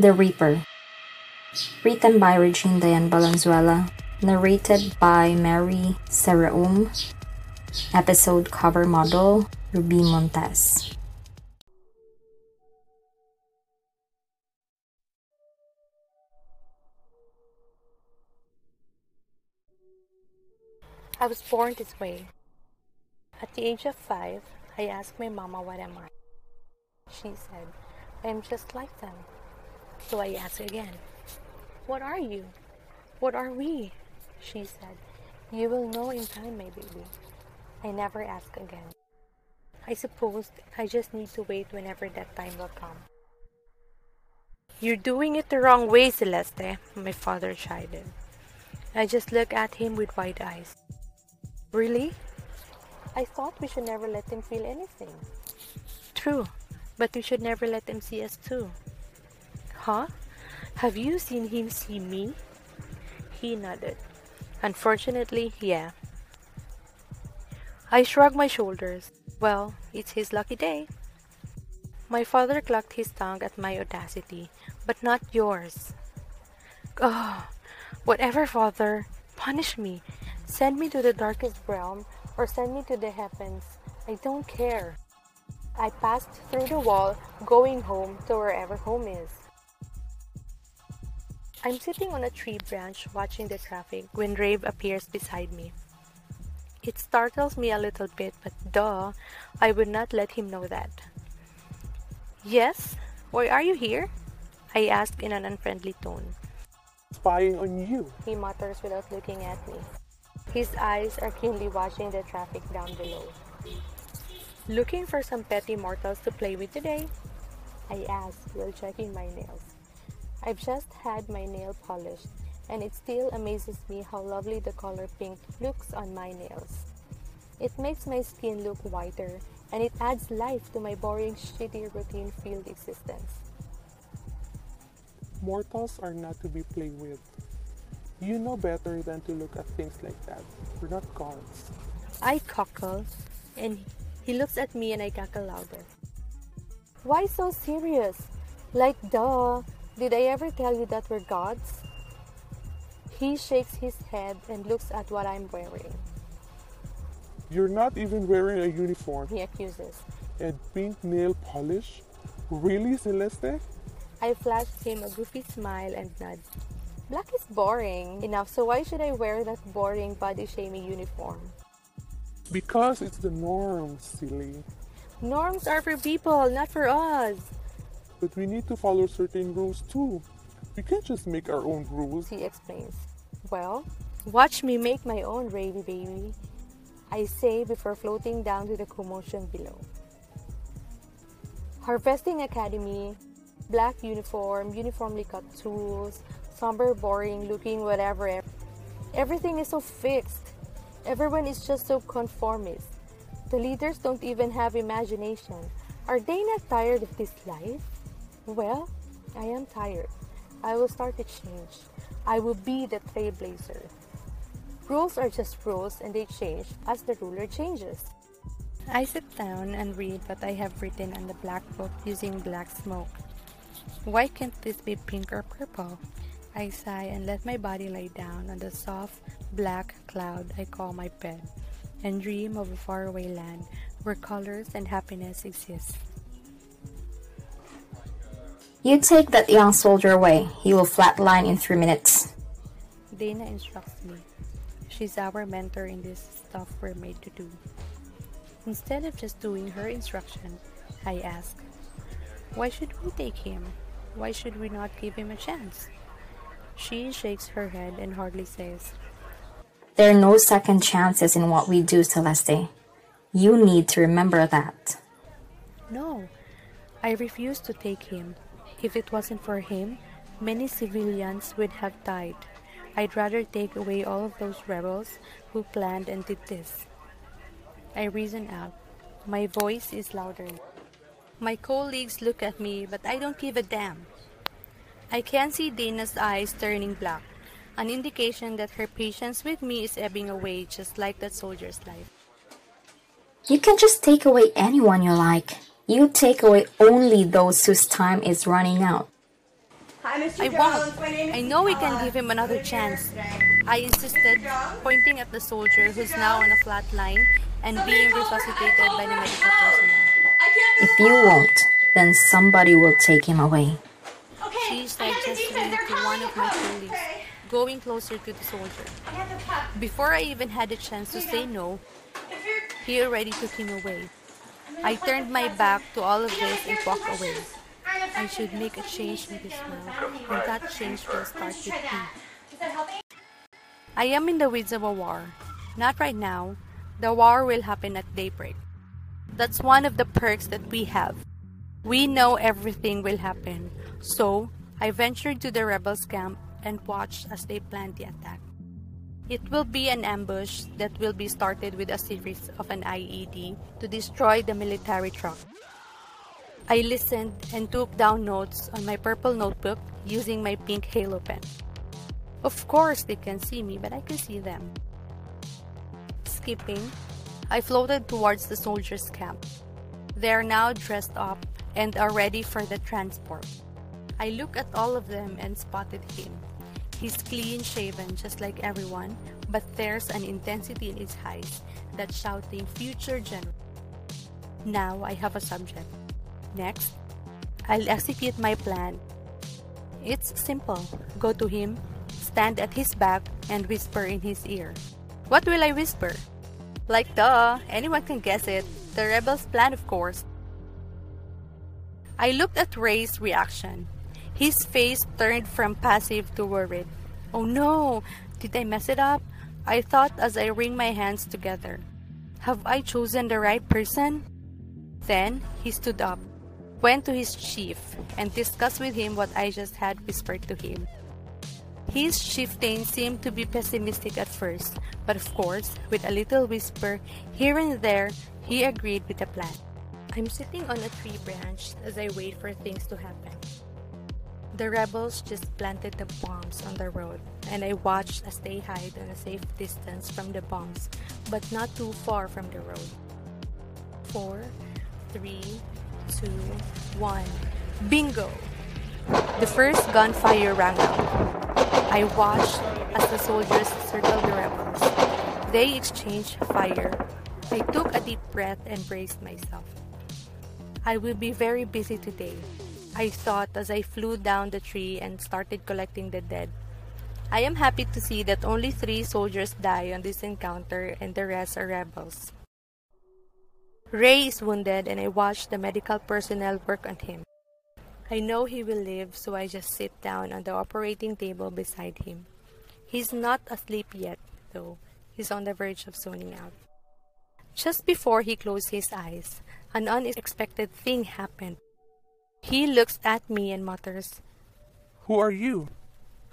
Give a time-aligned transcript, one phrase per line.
[0.00, 0.62] The Reaper.
[1.82, 3.90] Written by Regine Diane Valenzuela.
[4.22, 6.88] Narrated by Mary Saraum.
[7.92, 10.94] Episode cover model Rubie Montes.
[21.18, 22.28] I was born this way.
[23.42, 24.42] At the age of five,
[24.78, 26.06] I asked my mama what am I.
[27.10, 27.66] She said,
[28.22, 29.14] I am just like them.
[30.06, 30.94] So I asked again,
[31.86, 32.44] What are you?
[33.20, 33.92] What are we?
[34.40, 34.96] She said,
[35.50, 37.04] You will know in time, my baby.
[37.82, 38.94] I never asked again.
[39.86, 42.96] I suppose I just need to wait whenever that time will come.
[44.80, 48.04] You're doing it the wrong way, Celeste, my father chided.
[48.94, 50.76] I just looked at him with wide eyes.
[51.72, 52.12] Really?
[53.16, 55.10] I thought we should never let him feel anything.
[56.14, 56.46] True,
[56.96, 58.70] but we should never let him see us too.
[59.88, 60.04] Huh?
[60.84, 62.34] Have you seen him see me?
[63.40, 63.96] He nodded.
[64.60, 65.92] Unfortunately, yeah.
[67.90, 69.12] I shrugged my shoulders.
[69.40, 70.88] Well, it's his lucky day.
[72.10, 74.50] My father clucked his tongue at my audacity,
[74.84, 75.94] but not yours.
[77.00, 77.48] Oh,
[78.04, 80.02] whatever, father, punish me.
[80.44, 82.04] Send me to the darkest realm
[82.36, 83.64] or send me to the heavens.
[84.06, 84.98] I don't care.
[85.80, 89.47] I passed through the wall, going home to wherever home is.
[91.64, 95.72] I'm sitting on a tree branch watching the traffic when Rave appears beside me.
[96.84, 99.12] It startles me a little bit, but duh,
[99.60, 100.90] I would not let him know that.
[102.44, 102.94] Yes?
[103.32, 104.08] Why are you here?
[104.72, 106.36] I ask in an unfriendly tone.
[107.12, 108.12] Spying on you.
[108.24, 109.74] He mutters without looking at me.
[110.54, 113.24] His eyes are keenly watching the traffic down below.
[114.68, 117.08] Looking for some petty mortals to play with today?
[117.90, 119.77] I ask while checking my nails.
[120.42, 122.28] I've just had my nail polished,
[122.68, 126.84] and it still amazes me how lovely the color pink looks on my nails.
[127.60, 129.40] It makes my skin look whiter,
[129.72, 133.40] and it adds life to my boring, shitty, routine filled existence.
[135.42, 137.20] Mortals are not to be played with.
[138.20, 140.42] You know better than to look at things like that.
[140.80, 141.70] We're not gods.
[142.22, 143.06] I cackle,
[143.56, 143.78] and
[144.24, 145.84] he looks at me and I cackle louder.
[147.04, 148.16] Why so serious?
[148.72, 149.62] Like, duh.
[149.98, 151.82] Did I ever tell you that we're gods?
[153.18, 155.92] He shakes his head and looks at what I'm wearing.
[157.50, 159.26] You're not even wearing a uniform.
[159.26, 160.00] He accuses.
[160.38, 162.02] And pink nail polish?
[162.48, 163.58] Really, Celeste?
[164.22, 166.38] I flashed him a goofy smile and nod.
[167.10, 171.40] Black is boring enough, so why should I wear that boring body shaming uniform?
[172.52, 174.62] Because it's the norm, silly.
[175.20, 177.34] Norms are for people, not for us.
[178.20, 180.20] But we need to follow certain rules too.
[180.76, 182.28] We can't just make our own rules.
[182.28, 182.94] He explains.
[183.50, 183.84] Well,
[184.26, 186.34] watch me make my own ravy baby.
[187.10, 189.80] I say before floating down to the commotion below.
[191.80, 193.16] Harvesting Academy,
[193.70, 196.22] black uniform, uniformly cut tools,
[196.54, 198.42] somber, boring looking, whatever.
[199.14, 200.52] Everything is so fixed.
[201.06, 202.86] Everyone is just so conformist.
[203.50, 205.56] The leaders don't even have imagination.
[206.06, 207.82] Are they not tired of this life?
[208.48, 208.88] Well,
[209.36, 210.08] I am tired.
[210.64, 211.84] I will start to change.
[212.26, 213.84] I will be the trailblazer.
[214.88, 218.06] Rules are just rules and they change as the ruler changes.
[218.90, 222.70] I sit down and read what I have written on the black book using black
[222.70, 223.12] smoke.
[224.04, 225.98] Why can't this be pink or purple?
[226.56, 229.20] I sigh and let my body lie down on the soft,
[229.52, 231.42] black cloud I call my bed
[232.02, 233.64] and dream of a faraway land
[234.04, 235.98] where colors and happiness exist.
[238.88, 240.48] You take that young soldier away.
[240.62, 242.32] He will flatline in three minutes.
[243.18, 244.16] Dana instructs me.
[244.88, 247.50] She's our mentor in this stuff we're made to do.
[248.64, 250.56] Instead of just doing her instruction,
[251.04, 251.58] I ask,
[252.54, 253.62] Why should we take him?
[254.14, 255.88] Why should we not give him a chance?
[256.74, 258.94] She shakes her head and hardly says,
[259.96, 262.72] There are no second chances in what we do, Celeste.
[263.34, 264.96] You need to remember that.
[265.90, 266.26] No,
[267.02, 268.34] I refuse to take him.
[268.82, 269.98] If it wasn't for him,
[270.40, 272.36] many civilians would have died.
[272.96, 275.18] I'd rather take away all of those rebels
[275.52, 276.86] who planned and did this.
[277.94, 278.72] I reason out.
[279.26, 280.48] My voice is louder.
[281.40, 284.06] My colleagues look at me, but I don't give a damn.
[285.10, 287.22] I can see Dana's eyes turning black,
[287.76, 292.10] an indication that her patience with me is ebbing away just like that soldier's life.
[293.46, 295.56] You can just take away anyone you like.
[295.88, 299.08] You take away only those whose time is running out.
[300.02, 300.40] Hi, Mr.
[300.40, 300.58] I Jones.
[300.58, 301.00] won't.
[301.00, 303.08] My name is I know we can give him another chance.
[303.66, 304.44] I insisted,
[304.84, 307.24] pointing at the soldier who's now on a flat line
[307.62, 309.96] and being resuscitated by the medical personnel.
[310.80, 311.58] If you won't,
[311.94, 313.72] then somebody will take him away.
[314.44, 314.58] Okay.
[314.68, 317.02] She I said have the just to one of my the colleagues,
[317.48, 318.84] going closer to the soldier.
[319.06, 319.80] I have the cup.
[319.80, 321.80] Before I even had a chance to say no,
[322.84, 324.10] he already took him away.
[324.82, 327.34] I turned my back to all of this and walked away.
[328.16, 333.00] I should make a change with this world, and that change will start with me.
[333.96, 335.24] I am in the weeds of a war.
[335.76, 336.56] Not right now.
[337.00, 338.56] The war will happen at daybreak.
[339.36, 341.16] That's one of the perks that we have.
[341.84, 343.70] We know everything will happen.
[344.00, 348.40] So, I ventured to the rebels' camp and watched as they planned the attack.
[349.28, 353.58] It will be an ambush that will be started with a series of an IED
[353.78, 355.36] to destroy the military truck.
[356.70, 361.40] I listened and took down notes on my purple notebook using my pink halo pen.
[362.42, 364.72] Of course, they can see me, but I can see them.
[366.24, 366.90] Skipping,
[367.50, 369.44] I floated towards the soldiers' camp.
[370.16, 371.44] They are now dressed up
[371.76, 373.44] and are ready for the transport.
[374.18, 376.32] I look at all of them and spotted him.
[376.98, 379.16] He's clean shaven just like everyone,
[379.50, 381.62] but there's an intensity in his eyes
[381.96, 383.54] that's shouting future general.
[384.64, 385.86] Now I have a subject.
[386.56, 386.92] Next,
[387.68, 388.98] I'll execute my plan.
[390.04, 390.82] It's simple.
[391.18, 391.78] Go to him,
[392.10, 394.74] stand at his back, and whisper in his ear.
[395.28, 396.16] What will I whisper?
[396.88, 398.64] Like duh, anyone can guess it.
[398.96, 400.24] The rebels' plan, of course.
[402.18, 403.86] I looked at Ray's reaction.
[404.38, 406.86] His face turned from passive to worried.
[407.34, 408.04] Oh no,
[408.38, 409.20] did I mess it up?
[409.66, 411.80] I thought as I wring my hands together.
[412.46, 414.22] Have I chosen the right person?
[415.10, 416.20] Then he stood up,
[416.80, 417.82] went to his chief,
[418.16, 420.86] and discussed with him what I just had whispered to him.
[421.90, 427.00] His chieftain seemed to be pessimistic at first, but of course, with a little whisper
[427.32, 428.10] here and there,
[428.46, 429.50] he agreed with the plan.
[430.14, 433.34] I'm sitting on a tree branch as I wait for things to happen.
[434.58, 437.20] The rebels just planted the bombs on the road,
[437.54, 440.90] and I watched as they hide on a safe distance from the bombs,
[441.30, 442.88] but not too far from the road.
[444.10, 444.42] Four,
[445.14, 445.46] three,
[446.10, 446.34] two,
[446.98, 447.22] one.
[447.88, 448.28] Bingo!
[449.38, 451.06] The first gunfire rang out.
[451.94, 452.58] I watched
[452.98, 454.82] as the soldiers circled the rebels.
[455.52, 456.90] They exchanged fire.
[457.52, 459.70] I took a deep breath and braced myself.
[460.84, 462.34] I will be very busy today,
[462.98, 466.50] I thought as I flew down the tree and started collecting the dead.
[467.30, 471.24] I am happy to see that only three soldiers die on this encounter and the
[471.24, 472.32] rest are rebels.
[473.92, 477.22] Ray is wounded and I watch the medical personnel work on him.
[478.10, 481.98] I know he will live, so I just sit down on the operating table beside
[481.98, 482.26] him.
[482.84, 484.18] He's not asleep yet,
[484.52, 484.76] though.
[485.14, 486.52] He's on the verge of zoning out.
[487.54, 489.40] Just before he closed his eyes,
[489.72, 491.58] an unexpected thing happened.
[492.40, 494.20] He looks at me and mutters,
[495.06, 495.68] Who are you?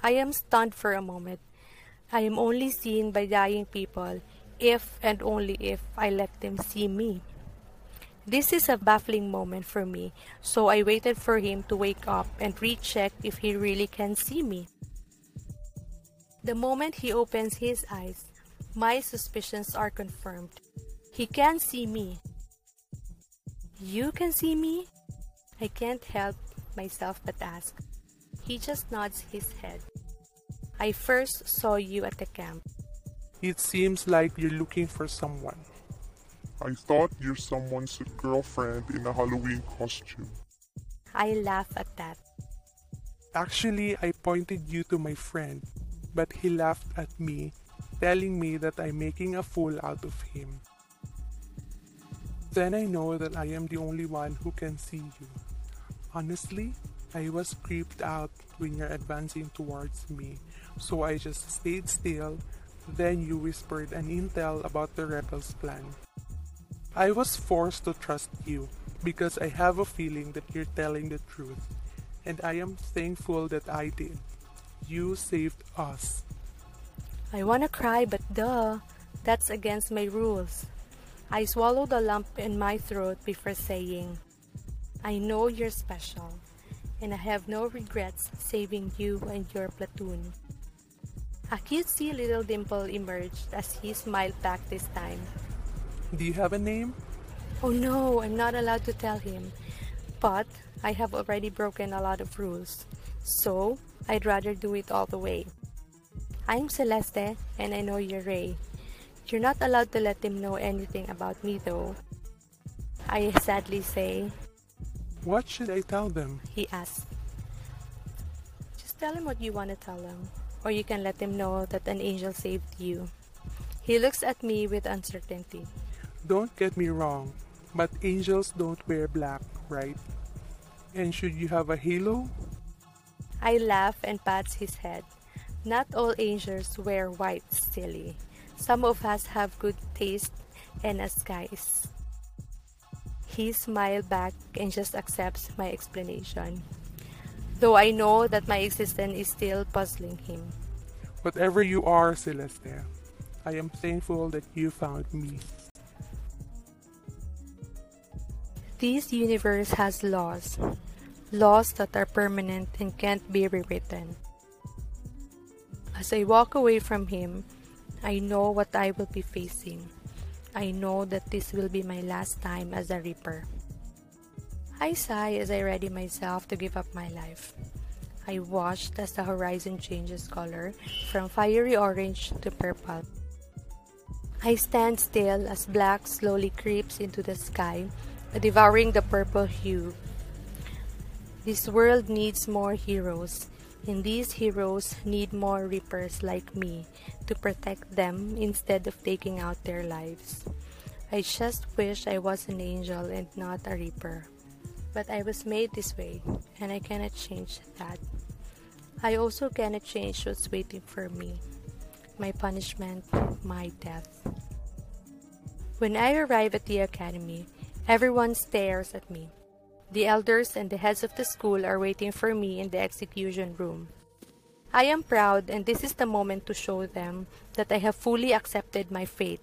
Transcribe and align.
I 0.04 0.12
am 0.12 0.31
stunned 0.31 0.75
for 0.75 0.94
a 0.94 1.02
moment. 1.02 1.40
I 2.12 2.22
am 2.22 2.38
only 2.38 2.69
seen 2.69 3.12
by 3.12 3.25
dying 3.25 3.66
people 3.66 4.22
if 4.60 5.00
and 5.02 5.22
only 5.22 5.57
if 5.60 5.81
I 5.98 6.10
let 6.10 6.30
them 6.42 6.57
see 6.57 6.88
me. 6.88 7.22
This 8.28 8.54
is 8.54 8.69
a 8.69 8.78
baffling 8.78 9.30
moment 9.30 9.66
for 9.66 9.86
me, 9.86 10.13
so 10.42 10.68
I 10.68 10.81
waited 10.81 11.18
for 11.18 11.38
him 11.38 11.63
to 11.69 11.75
wake 11.75 12.08
up 12.08 12.28
and 12.40 12.60
recheck 12.60 13.13
if 13.24 13.38
he 13.38 13.56
really 13.56 13.88
can 13.88 14.16
see 14.16 14.42
me. 14.42 14.68
The 16.44 16.56
moment 16.56 16.96
he 16.96 17.13
opens 17.13 17.58
his 17.58 17.86
eyes, 17.91 18.25
my 18.74 19.00
suspicions 19.00 19.75
are 19.75 19.89
confirmed. 19.89 20.62
He 21.12 21.27
can 21.27 21.60
see 21.60 21.86
me. 21.86 22.20
You 23.80 24.12
can 24.12 24.32
see 24.32 24.56
me? 24.56 24.88
I 25.62 25.68
can't 25.68 26.04
help 26.04 26.36
myself 26.76 27.22
but 27.26 27.36
ask. 27.42 27.76
He 28.44 28.58
just 28.58 28.92
nods 28.92 29.22
his 29.32 29.52
head. 29.54 29.80
I 30.80 30.92
first 30.92 31.48
saw 31.48 31.76
you 31.76 32.04
at 32.04 32.18
the 32.18 32.26
camp. 32.26 32.62
It 33.42 33.60
seems 33.60 34.08
like 34.08 34.34
you're 34.38 34.60
looking 34.60 34.88
for 34.88 35.08
someone. 35.08 35.58
I 36.62 36.74
thought 36.74 37.12
you're 37.20 37.36
someone's 37.36 38.00
girlfriend 38.18 38.84
in 38.92 39.06
a 39.08 39.14
Halloween 39.14 39.62
costume. 39.78 40.30
I 41.14 41.34
laugh 41.36 41.68
at 41.78 41.88
that. 41.96 42.18
Actually, 43.34 43.98
I 44.02 44.12
pointed 44.24 44.68
you 44.68 44.84
to 44.86 44.98
my 44.98 45.14
friend, 45.14 45.64
but 46.14 46.32
he 46.32 46.50
laughed 46.50 46.88
at 46.98 47.12
me, 47.20 47.54
telling 48.00 48.40
me 48.40 48.58
that 48.58 48.80
I'm 48.80 49.00
making 49.00 49.36
a 49.36 49.44
fool 49.44 49.80
out 49.84 50.04
of 50.04 50.22
him. 50.22 50.60
Then 52.52 52.74
I 52.74 52.86
know 52.86 53.18
that 53.18 53.36
I 53.36 53.46
am 53.46 53.68
the 53.68 53.78
only 53.78 54.06
one 54.06 54.36
who 54.44 54.52
can 54.52 54.78
see 54.78 55.04
you. 55.20 55.28
Honestly, 56.15 56.72
I 57.13 57.27
was 57.27 57.60
creeped 57.60 58.01
out 58.01 58.31
when 58.57 58.79
you're 58.79 58.88
advancing 58.88 59.51
towards 59.51 60.10
me, 60.10 60.39
so 60.79 61.03
I 61.03 61.19
just 61.19 61.51
stayed 61.51 61.89
still. 61.91 62.39
Then 62.95 63.19
you 63.19 63.36
whispered 63.36 63.91
an 63.91 64.07
intel 64.07 64.63
about 64.63 64.95
the 64.95 65.05
rebels' 65.05 65.51
plan. 65.60 65.84
I 66.95 67.12
was 67.12 67.36
forced 67.36 67.84
to 67.84 67.93
trust 67.93 68.31
you 68.48 68.69
because 69.03 69.38
I 69.38 69.51
have 69.51 69.79
a 69.79 69.86
feeling 69.86 70.31
that 70.39 70.48
you're 70.55 70.72
telling 70.79 71.12
the 71.12 71.19
truth, 71.27 71.60
and 72.24 72.39
I 72.48 72.63
am 72.63 72.79
thankful 72.95 73.51
that 73.51 73.67
I 73.67 73.91
did. 73.91 74.15
You 74.88 75.19
saved 75.19 75.67
us. 75.75 76.24
I 77.34 77.43
wanna 77.43 77.67
cry, 77.67 78.05
but 78.07 78.24
duh, 78.31 78.79
that's 79.27 79.50
against 79.50 79.91
my 79.91 80.07
rules. 80.07 80.63
I 81.27 81.43
swallowed 81.43 81.91
a 81.91 82.00
lump 82.00 82.39
in 82.39 82.55
my 82.57 82.77
throat 82.77 83.19
before 83.25 83.57
saying, 83.57 84.15
I 85.06 85.20
know 85.22 85.46
you're 85.46 85.70
special, 85.70 86.34
and 87.00 87.14
I 87.14 87.22
have 87.22 87.48
no 87.48 87.70
regrets 87.70 88.32
saving 88.40 88.90
you 88.98 89.22
and 89.30 89.46
your 89.54 89.70
platoon. 89.70 90.34
A 91.52 91.58
cutesy 91.62 92.10
little 92.10 92.42
dimple 92.42 92.90
emerged 92.90 93.54
as 93.54 93.78
he 93.78 93.94
smiled 93.94 94.34
back 94.42 94.68
this 94.68 94.90
time. 94.98 95.22
Do 96.18 96.26
you 96.26 96.34
have 96.34 96.54
a 96.54 96.58
name? 96.58 96.96
Oh 97.62 97.70
no, 97.70 98.26
I'm 98.26 98.36
not 98.36 98.56
allowed 98.56 98.84
to 98.86 98.94
tell 98.94 99.20
him. 99.20 99.54
But 100.20 100.48
I 100.82 100.94
have 100.94 101.14
already 101.14 101.52
broken 101.54 101.94
a 101.94 102.02
lot 102.02 102.20
of 102.20 102.40
rules. 102.40 102.88
So, 103.22 103.78
I'd 104.10 104.26
rather 104.26 104.56
do 104.56 104.74
it 104.74 104.90
all 104.90 105.06
the 105.06 105.22
way. 105.22 105.46
I'm 106.48 106.68
Celeste, 106.68 107.38
and 107.62 107.76
I 107.78 107.82
know 107.82 107.98
you're 107.98 108.26
Ray. 108.26 108.58
You're 109.30 109.46
not 109.46 109.62
allowed 109.62 109.92
to 109.92 110.00
let 110.00 110.22
them 110.26 110.42
know 110.42 110.56
anything 110.56 111.08
about 111.12 111.38
me, 111.44 111.62
though. 111.62 111.94
I 113.08 113.30
sadly 113.46 113.82
say, 113.86 114.32
What 115.25 115.50
should 115.50 115.72
I 115.72 115.82
tell 115.82 116.08
them? 116.08 116.39
he 116.53 116.70
asked. 116.72 117.10
Just 118.77 119.00
tell 119.00 119.13
him 119.13 119.25
what 119.25 119.41
you 119.41 119.51
want 119.51 119.72
to 119.72 119.75
tell 119.75 119.98
him, 119.98 120.29
or 120.63 120.70
you 120.70 120.84
can 120.84 121.01
let 121.01 121.17
him 121.20 121.36
know 121.36 121.65
that 121.65 121.88
an 121.88 122.00
angel 122.00 122.32
saved 122.32 122.77
you. 122.77 123.10
He 123.82 123.98
looks 123.98 124.22
at 124.22 124.44
me 124.44 124.67
with 124.67 124.86
uncertainty. 124.86 125.65
Don't 126.27 126.55
get 126.55 126.77
me 126.77 126.89
wrong, 126.89 127.34
but 127.74 127.89
angels 128.03 128.53
don't 128.55 128.77
wear 128.88 129.08
black, 129.08 129.41
right? 129.67 129.98
And 130.94 131.13
should 131.13 131.34
you 131.34 131.48
have 131.50 131.72
a 131.72 131.75
halo? 131.75 132.29
I 133.41 133.58
laugh 133.58 133.98
and 134.03 134.24
pats 134.24 134.53
his 134.53 134.75
head. 134.75 135.03
Not 135.65 135.88
all 135.96 136.13
angels 136.20 136.77
wear 136.77 137.10
white, 137.10 137.50
silly. 137.51 138.15
Some 138.58 138.86
of 138.86 139.03
us 139.03 139.25
have 139.34 139.58
good 139.58 139.75
taste 139.96 140.34
and 140.84 141.01
a 141.01 141.10
skies. 141.10 141.88
He 143.36 143.51
smiled 143.51 144.08
back 144.08 144.34
and 144.56 144.72
just 144.72 144.96
accepts 144.96 145.51
my 145.58 145.70
explanation. 145.70 146.63
Though 147.60 147.75
I 147.75 147.92
know 147.92 148.27
that 148.27 148.48
my 148.48 148.63
existence 148.63 149.12
is 149.20 149.27
still 149.27 149.65
puzzling 149.65 150.18
him. 150.24 150.39
Whatever 151.22 151.62
you 151.62 151.84
are, 151.84 152.15
Celeste, 152.15 152.80
I 153.46 153.60
am 153.60 153.68
thankful 153.68 154.30
that 154.30 154.48
you 154.56 154.72
found 154.72 155.12
me. 155.12 155.39
This 158.80 159.12
universe 159.12 159.72
has 159.75 160.04
laws. 160.04 160.58
Laws 161.32 161.74
that 161.74 161.96
are 161.96 162.06
permanent 162.06 162.70
and 162.80 162.96
can't 162.96 163.24
be 163.32 163.48
rewritten. 163.48 164.15
As 165.98 166.13
I 166.13 166.24
walk 166.24 166.56
away 166.56 166.80
from 166.80 167.08
him, 167.08 167.44
I 168.04 168.20
know 168.20 168.51
what 168.51 168.75
I 168.75 168.92
will 168.92 169.12
be 169.12 169.24
facing. 169.24 169.89
I 170.56 170.72
know 170.72 171.04
that 171.04 171.30
this 171.30 171.52
will 171.52 171.68
be 171.68 171.84
my 171.84 172.00
last 172.00 172.42
time 172.42 172.74
as 172.74 172.90
a 172.90 173.02
Reaper. 173.02 173.44
I 174.80 174.94
sigh 174.94 175.36
as 175.36 175.52
I 175.52 175.62
ready 175.62 175.90
myself 175.90 176.48
to 176.48 176.56
give 176.56 176.78
up 176.78 176.88
my 176.96 177.10
life. 177.10 177.54
I 178.26 178.40
watched 178.40 178.98
as 178.98 179.12
the 179.12 179.24
horizon 179.24 179.78
changes 179.78 180.30
color 180.30 180.74
from 181.12 181.28
fiery 181.28 181.76
orange 181.76 182.32
to 182.40 182.52
purple. 182.52 183.04
I 184.44 184.56
stand 184.56 185.00
still 185.00 185.46
as 185.46 185.66
black 185.66 186.08
slowly 186.08 186.52
creeps 186.56 187.00
into 187.00 187.22
the 187.22 187.36
sky, 187.36 187.90
devouring 188.40 188.92
the 188.92 189.02
purple 189.02 189.46
hue. 189.46 189.94
This 191.44 191.68
world 191.68 192.08
needs 192.08 192.48
more 192.48 192.74
heroes, 192.74 193.50
and 193.88 194.04
these 194.04 194.32
heroes 194.32 194.96
need 195.06 195.34
more 195.34 195.68
reapers 195.68 196.24
like 196.24 196.56
me 196.56 196.86
to 197.27 197.36
protect 197.36 197.96
them 197.96 198.36
instead 198.38 198.88
of 198.88 199.04
taking 199.04 199.39
out 199.39 199.63
their 199.63 199.84
lives. 199.84 200.46
I 201.12 201.22
just 201.22 201.65
wish 201.77 202.08
I 202.08 202.18
was 202.18 202.48
an 202.48 202.60
angel 202.60 203.06
and 203.06 203.27
not 203.38 203.62
a 203.65 203.75
reaper. 203.75 204.25
But 204.94 205.10
I 205.10 205.22
was 205.22 205.46
made 205.46 205.72
this 205.74 205.96
way, 205.98 206.22
and 206.60 206.72
I 206.72 206.80
cannot 206.80 207.13
change 207.13 207.60
that. 207.77 208.00
I 209.04 209.15
also 209.15 209.50
cannot 209.50 209.84
change 209.84 210.25
what's 210.25 210.50
waiting 210.51 210.82
for 210.82 211.10
me 211.10 211.39
my 212.18 212.32
punishment, 212.32 213.04
my 213.44 213.72
death. 213.80 214.08
When 215.80 215.98
I 215.98 216.15
arrive 216.15 216.56
at 216.56 216.65
the 216.65 216.80
academy, 216.80 217.46
everyone 217.88 218.36
stares 218.36 218.94
at 218.94 219.10
me. 219.10 219.30
The 219.92 220.08
elders 220.08 220.56
and 220.56 220.70
the 220.70 220.77
heads 220.77 221.04
of 221.04 221.15
the 221.15 221.25
school 221.25 221.65
are 221.65 221.80
waiting 221.80 222.12
for 222.12 222.34
me 222.34 222.60
in 222.60 222.70
the 222.70 222.80
execution 222.80 223.56
room. 223.58 223.88
I 224.74 224.86
am 224.86 225.04
proud, 225.04 225.50
and 225.50 225.65
this 225.65 225.84
is 225.84 225.94
the 225.94 226.06
moment 226.06 226.46
to 226.48 226.54
show 226.54 226.86
them 226.86 227.27
that 227.54 227.72
I 227.72 227.77
have 227.77 227.96
fully 227.96 228.34
accepted 228.34 228.92
my 228.92 229.06
fate. 229.06 229.39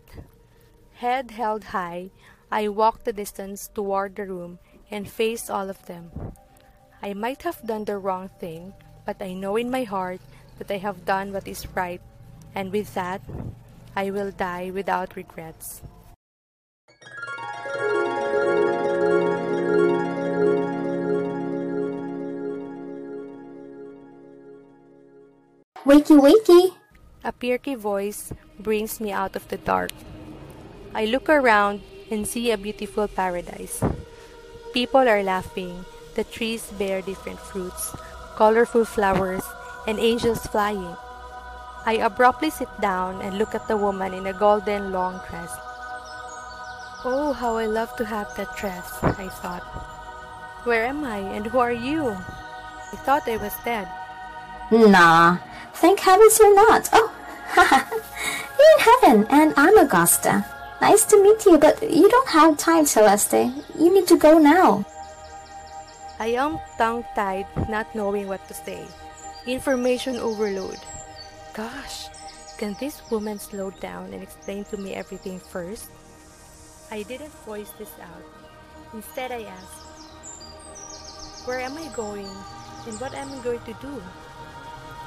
Head 0.95 1.31
held 1.31 1.65
high, 1.73 2.11
I 2.51 2.69
walk 2.69 3.05
the 3.05 3.15
distance 3.15 3.69
toward 3.73 4.17
the 4.17 4.27
room 4.27 4.59
and 4.91 5.09
face 5.09 5.49
all 5.49 5.71
of 5.71 5.87
them. 5.87 6.11
I 7.03 7.15
might 7.15 7.43
have 7.43 7.67
done 7.67 7.87
the 7.87 7.97
wrong 7.97 8.29
thing, 8.39 8.75
but 9.07 9.23
I 9.23 9.33
know 9.33 9.57
in 9.57 9.71
my 9.71 9.85
heart 9.85 10.21
that 10.59 10.71
I 10.71 10.77
have 10.77 11.07
done 11.07 11.33
what 11.33 11.49
is 11.49 11.67
right, 11.75 12.03
and 12.55 12.71
with 12.71 12.93
that, 12.95 13.23
I 13.97 14.11
will 14.11 14.31
die 14.31 14.71
without 14.71 15.17
regrets. 15.17 15.83
Wakey, 25.83 26.15
wakey! 26.15 26.79
A 27.25 27.33
perky 27.33 27.75
voice 27.75 28.33
brings 28.57 29.01
me 29.01 29.11
out 29.11 29.35
of 29.35 29.49
the 29.49 29.59
dark. 29.59 29.91
I 30.95 31.07
look 31.07 31.29
around 31.29 31.83
and 32.09 32.23
see 32.23 32.53
a 32.53 32.57
beautiful 32.57 33.09
paradise. 33.09 33.83
People 34.73 35.09
are 35.11 35.25
laughing, 35.25 35.85
the 36.15 36.23
trees 36.23 36.71
bear 36.79 37.03
different 37.03 37.41
fruits, 37.41 37.97
colorful 38.37 38.85
flowers, 38.85 39.43
and 39.89 39.99
angels 39.99 40.47
flying. 40.47 40.95
I 41.85 41.99
abruptly 41.99 42.51
sit 42.51 42.71
down 42.81 43.21
and 43.21 43.37
look 43.37 43.53
at 43.53 43.67
the 43.67 43.77
woman 43.77 44.15
in 44.15 44.29
a 44.29 44.39
golden 44.39 44.93
long 44.93 45.19
dress. 45.29 45.51
Oh, 47.03 47.35
how 47.35 47.57
I 47.57 47.67
love 47.67 47.91
to 47.97 48.05
have 48.05 48.31
that 48.37 48.55
dress, 48.57 49.03
I 49.03 49.27
thought. 49.43 49.67
Where 50.63 50.87
am 50.87 51.03
I 51.03 51.19
and 51.19 51.45
who 51.45 51.59
are 51.59 51.75
you? 51.75 52.15
I 52.15 52.97
thought 53.03 53.27
I 53.27 53.37
was 53.37 53.53
dead. 53.65 53.91
Nah, 54.73 55.37
thank 55.75 56.01
heavens 56.01 56.39
you're 56.39 56.57
not. 56.57 56.89
Oh, 56.95 57.13
haha. 57.53 57.85
you're 58.57 58.73
in 58.73 58.81
heaven, 58.81 59.27
and 59.29 59.53
I'm 59.55 59.77
Augusta. 59.77 60.47
Nice 60.81 61.05
to 61.13 61.23
meet 61.23 61.45
you, 61.45 61.59
but 61.59 61.77
you 61.83 62.09
don't 62.09 62.29
have 62.31 62.57
time, 62.57 62.87
Celeste. 62.87 63.53
You 63.79 63.93
need 63.93 64.07
to 64.07 64.17
go 64.17 64.39
now. 64.39 64.87
I 66.19 66.29
am 66.41 66.59
tongue 66.79 67.05
tied, 67.15 67.45
not 67.69 67.95
knowing 67.95 68.29
what 68.29 68.49
to 68.49 68.55
say. 68.55 68.87
Information 69.47 70.17
overload. 70.17 70.79
Gosh, 71.53 72.09
can 72.57 72.75
this 72.81 73.03
woman 73.11 73.39
slow 73.39 73.73
down 73.73 74.15
and 74.15 74.23
explain 74.23 74.65
to 74.73 74.79
me 74.79 74.95
everything 74.95 75.39
first? 75.39 75.91
I 76.91 77.03
didn't 77.03 77.37
voice 77.45 77.77
this 77.77 77.93
out. 78.01 78.25
Instead, 78.95 79.33
I 79.33 79.43
asked, 79.53 79.85
Where 81.45 81.61
am 81.61 81.77
I 81.77 81.93
going 81.93 82.33
and 82.89 82.99
what 82.99 83.13
am 83.13 83.29
I 83.29 83.39
going 83.45 83.61
to 83.69 83.77
do? 83.85 84.01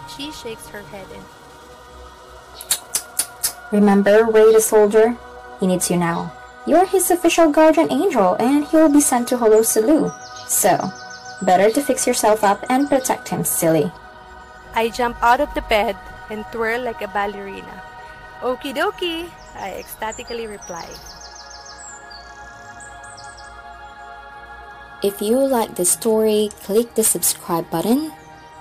She 0.08 0.32
shakes 0.32 0.70
her 0.70 0.82
head 0.82 1.08
and 1.14 1.26
Remember 3.72 4.26
Ray 4.26 4.54
the 4.54 4.62
soldier? 4.62 5.18
He 5.60 5.68
needs 5.68 5.90
you 5.90 5.98
now. 5.98 6.32
You're 6.66 6.86
his 6.86 7.12
official 7.12 7.52
guardian 7.52 7.92
angel, 7.92 8.36
and 8.40 8.66
he 8.66 8.78
will 8.78 8.90
be 8.90 9.02
sent 9.02 9.28
to 9.30 9.38
Jolo 9.38 9.62
Sulu. 9.62 10.12
So, 10.48 10.78
better 11.42 11.70
to 11.72 11.82
fix 11.82 12.08
yourself 12.08 12.44
up 12.44 12.64
and 12.70 12.88
protect 12.88 13.30
him, 13.30 13.44
silly. 13.44 13.92
I 14.74 14.90
jump 14.90 15.18
out 15.22 15.42
of 15.42 15.54
the 15.54 15.62
bed 15.62 15.96
and 16.30 16.46
twirl 16.52 16.82
like 16.82 17.02
a 17.02 17.08
ballerina. 17.08 17.82
Okie 18.42 18.76
dokie, 18.76 19.30
I 19.56 19.78
ecstatically 19.80 20.48
reply. 20.48 20.86
If 25.04 25.22
you 25.22 25.38
like 25.38 25.76
the 25.76 25.86
story, 25.86 26.50
click 26.64 26.96
the 26.96 27.04
subscribe 27.04 27.70
button. 27.70 28.12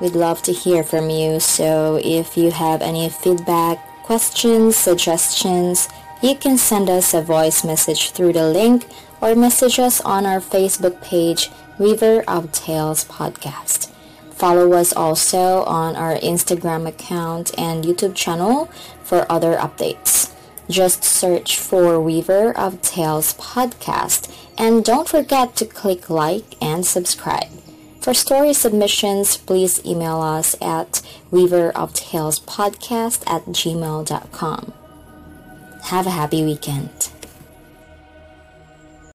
We'd 0.00 0.14
love 0.14 0.42
to 0.42 0.52
hear 0.52 0.82
from 0.82 1.08
you, 1.08 1.40
so 1.40 2.00
if 2.02 2.36
you 2.36 2.50
have 2.50 2.82
any 2.82 3.08
feedback, 3.08 3.78
questions, 4.02 4.76
suggestions, 4.76 5.88
you 6.22 6.34
can 6.34 6.58
send 6.58 6.90
us 6.90 7.14
a 7.14 7.22
voice 7.22 7.64
message 7.64 8.10
through 8.10 8.32
the 8.32 8.48
link 8.48 8.86
or 9.20 9.34
message 9.34 9.78
us 9.78 10.00
on 10.00 10.26
our 10.26 10.40
Facebook 10.40 11.00
page, 11.00 11.50
Weaver 11.78 12.22
of 12.28 12.50
Tales 12.52 13.04
Podcast. 13.04 13.90
Follow 14.32 14.72
us 14.72 14.92
also 14.92 15.62
on 15.64 15.96
our 15.96 16.16
Instagram 16.16 16.88
account 16.88 17.56
and 17.56 17.84
YouTube 17.84 18.14
channel 18.14 18.66
for 19.02 19.30
other 19.30 19.56
updates. 19.56 20.34
Just 20.68 21.04
search 21.04 21.58
for 21.58 22.00
Weaver 22.00 22.56
of 22.56 22.82
Tales 22.82 23.34
podcast 23.34 24.34
and 24.58 24.84
don't 24.84 25.08
forget 25.08 25.56
to 25.56 25.66
click 25.66 26.10
like 26.10 26.60
and 26.60 26.84
subscribe. 26.84 27.63
For 28.04 28.12
story 28.12 28.52
submissions, 28.52 29.38
please 29.38 29.82
email 29.82 30.20
us 30.20 30.56
at 30.60 31.00
weaveroftalespodcast 31.32 33.22
at 33.26 33.46
gmail.com. 33.46 34.72
Have 35.84 36.06
a 36.06 36.10
happy 36.10 36.44
weekend. 36.44 37.08